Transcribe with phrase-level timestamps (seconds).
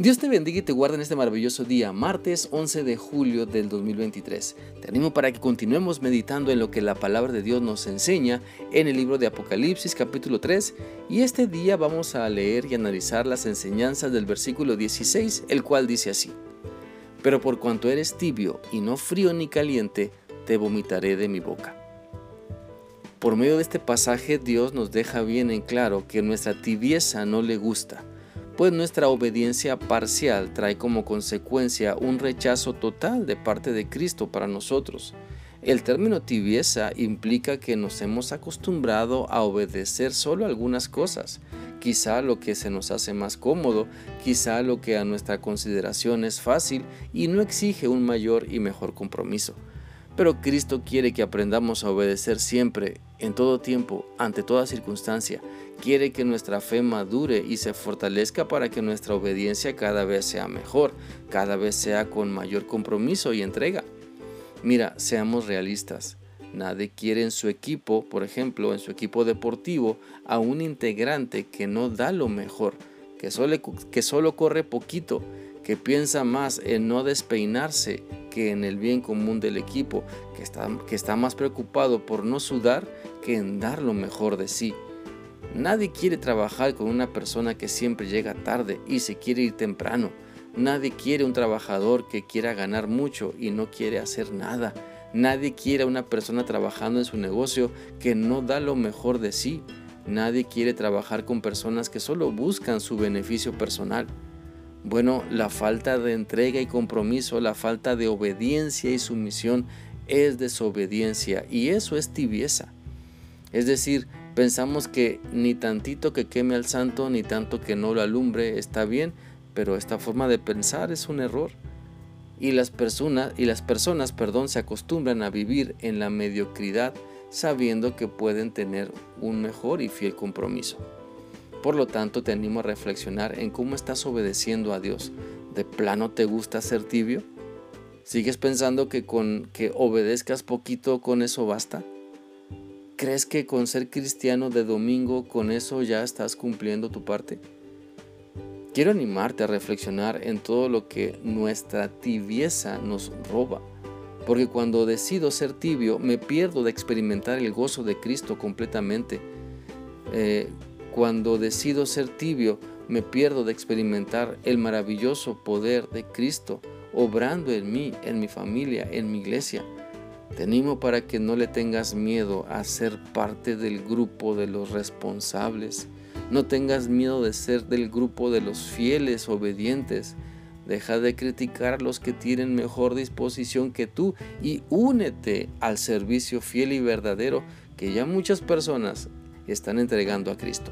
[0.00, 3.68] Dios te bendiga y te guarde en este maravilloso día, martes 11 de julio del
[3.68, 4.56] 2023.
[4.80, 8.40] Te animo para que continuemos meditando en lo que la palabra de Dios nos enseña
[8.72, 10.74] en el libro de Apocalipsis capítulo 3
[11.10, 15.86] y este día vamos a leer y analizar las enseñanzas del versículo 16, el cual
[15.86, 16.32] dice así.
[17.22, 20.12] Pero por cuanto eres tibio y no frío ni caliente,
[20.46, 21.76] te vomitaré de mi boca.
[23.18, 27.42] Por medio de este pasaje Dios nos deja bien en claro que nuestra tibieza no
[27.42, 28.02] le gusta
[28.60, 34.46] pues nuestra obediencia parcial trae como consecuencia un rechazo total de parte de Cristo para
[34.48, 35.14] nosotros.
[35.62, 41.40] El término tibieza implica que nos hemos acostumbrado a obedecer solo algunas cosas,
[41.80, 43.86] quizá lo que se nos hace más cómodo,
[44.22, 46.84] quizá lo que a nuestra consideración es fácil
[47.14, 49.54] y no exige un mayor y mejor compromiso.
[50.20, 55.40] Pero Cristo quiere que aprendamos a obedecer siempre, en todo tiempo, ante toda circunstancia.
[55.80, 60.46] Quiere que nuestra fe madure y se fortalezca para que nuestra obediencia cada vez sea
[60.46, 60.92] mejor,
[61.30, 63.82] cada vez sea con mayor compromiso y entrega.
[64.62, 66.18] Mira, seamos realistas.
[66.52, 71.66] Nadie quiere en su equipo, por ejemplo, en su equipo deportivo, a un integrante que
[71.66, 72.74] no da lo mejor,
[73.18, 73.56] que solo,
[73.90, 75.22] que solo corre poquito,
[75.70, 80.02] que piensa más en no despeinarse que en el bien común del equipo,
[80.34, 82.88] que está, que está más preocupado por no sudar
[83.22, 84.74] que en dar lo mejor de sí.
[85.54, 90.10] Nadie quiere trabajar con una persona que siempre llega tarde y se quiere ir temprano.
[90.56, 94.74] Nadie quiere un trabajador que quiera ganar mucho y no quiere hacer nada.
[95.14, 99.62] Nadie quiere una persona trabajando en su negocio que no da lo mejor de sí.
[100.04, 104.08] Nadie quiere trabajar con personas que solo buscan su beneficio personal.
[104.82, 109.66] Bueno, la falta de entrega y compromiso, la falta de obediencia y sumisión
[110.06, 112.72] es desobediencia y eso es tibieza.
[113.52, 118.00] Es decir, pensamos que ni tantito que queme al santo, ni tanto que no lo
[118.00, 119.12] alumbre está bien,
[119.52, 121.50] pero esta forma de pensar es un error.
[122.38, 126.94] Y las personas, y las personas perdón, se acostumbran a vivir en la mediocridad
[127.28, 128.90] sabiendo que pueden tener
[129.20, 130.78] un mejor y fiel compromiso.
[131.62, 135.12] Por lo tanto, te animo a reflexionar en cómo estás obedeciendo a Dios.
[135.54, 137.22] ¿De plano te gusta ser tibio?
[138.02, 141.84] ¿Sigues pensando que con que obedezcas poquito con eso basta?
[142.96, 147.38] ¿Crees que con ser cristiano de domingo con eso ya estás cumpliendo tu parte?
[148.72, 153.60] Quiero animarte a reflexionar en todo lo que nuestra tibieza nos roba.
[154.26, 159.20] Porque cuando decido ser tibio me pierdo de experimentar el gozo de Cristo completamente.
[160.12, 160.48] Eh,
[160.94, 162.58] cuando decido ser tibio,
[162.88, 166.60] me pierdo de experimentar el maravilloso poder de Cristo
[166.92, 169.64] obrando en mí, en mi familia, en mi iglesia.
[170.36, 174.70] Te animo para que no le tengas miedo a ser parte del grupo de los
[174.70, 175.88] responsables.
[176.30, 180.16] No tengas miedo de ser del grupo de los fieles, obedientes.
[180.66, 186.40] Deja de criticar a los que tienen mejor disposición que tú y únete al servicio
[186.40, 187.42] fiel y verdadero
[187.76, 189.08] que ya muchas personas
[189.52, 190.70] están entregando a Cristo.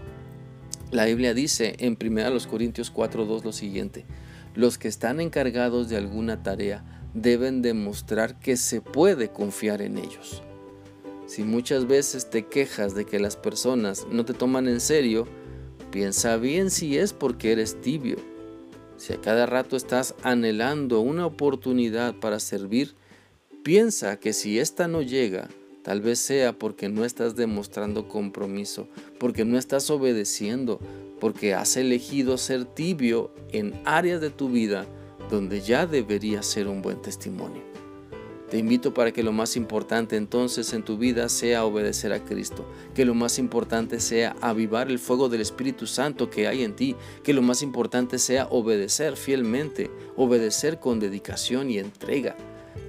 [0.91, 4.07] La Biblia dice en 1 Corintios 4:2 lo siguiente,
[4.55, 6.85] los que están encargados de alguna tarea
[7.15, 10.43] deben demostrar que se puede confiar en ellos.
[11.27, 15.27] Si muchas veces te quejas de que las personas no te toman en serio,
[15.91, 18.17] piensa bien si es porque eres tibio.
[18.97, 22.95] Si a cada rato estás anhelando una oportunidad para servir,
[23.63, 25.49] piensa que si esta no llega,
[25.89, 28.89] Tal vez sea porque no estás demostrando compromiso,
[29.19, 30.81] porque no estás obedeciendo,
[31.19, 34.85] porque has elegido ser tibio en áreas de tu vida
[35.31, 37.63] donde ya debería ser un buen testimonio.
[38.51, 42.67] Te invito para que lo más importante entonces en tu vida sea obedecer a Cristo,
[42.95, 46.97] que lo más importante sea avivar el fuego del Espíritu Santo que hay en ti,
[47.23, 52.37] que lo más importante sea obedecer fielmente, obedecer con dedicación y entrega.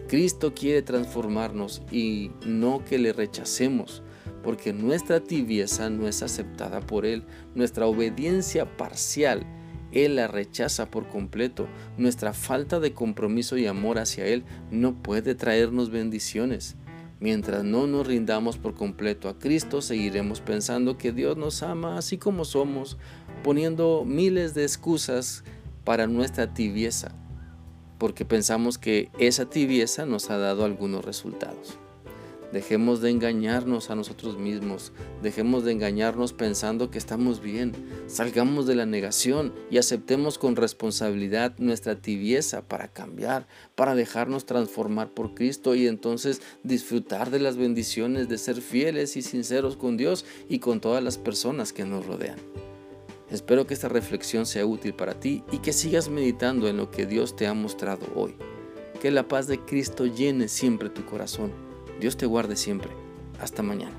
[0.10, 4.02] Cristo quiere transformarnos y no que le rechacemos,
[4.44, 9.46] porque nuestra tibieza no es aceptada por Él, nuestra obediencia parcial,
[9.92, 15.36] Él la rechaza por completo, nuestra falta de compromiso y amor hacia Él no puede
[15.36, 16.76] traernos bendiciones.
[17.20, 22.18] Mientras no nos rindamos por completo a Cristo, seguiremos pensando que Dios nos ama así
[22.18, 22.98] como somos,
[23.44, 25.44] poniendo miles de excusas
[25.84, 27.14] para nuestra tibieza
[28.00, 31.78] porque pensamos que esa tibieza nos ha dado algunos resultados.
[32.52, 34.92] Dejemos de engañarnos a nosotros mismos,
[35.22, 37.74] dejemos de engañarnos pensando que estamos bien,
[38.08, 45.10] salgamos de la negación y aceptemos con responsabilidad nuestra tibieza para cambiar, para dejarnos transformar
[45.10, 50.26] por Cristo y entonces disfrutar de las bendiciones de ser fieles y sinceros con Dios
[50.50, 52.40] y con todas las personas que nos rodean.
[53.32, 57.06] Espero que esta reflexión sea útil para ti y que sigas meditando en lo que
[57.06, 58.36] Dios te ha mostrado hoy.
[59.02, 61.52] Que la paz de Cristo llene siempre tu corazón.
[62.00, 62.92] Dios te guarde siempre.
[63.40, 63.96] Hasta mañana.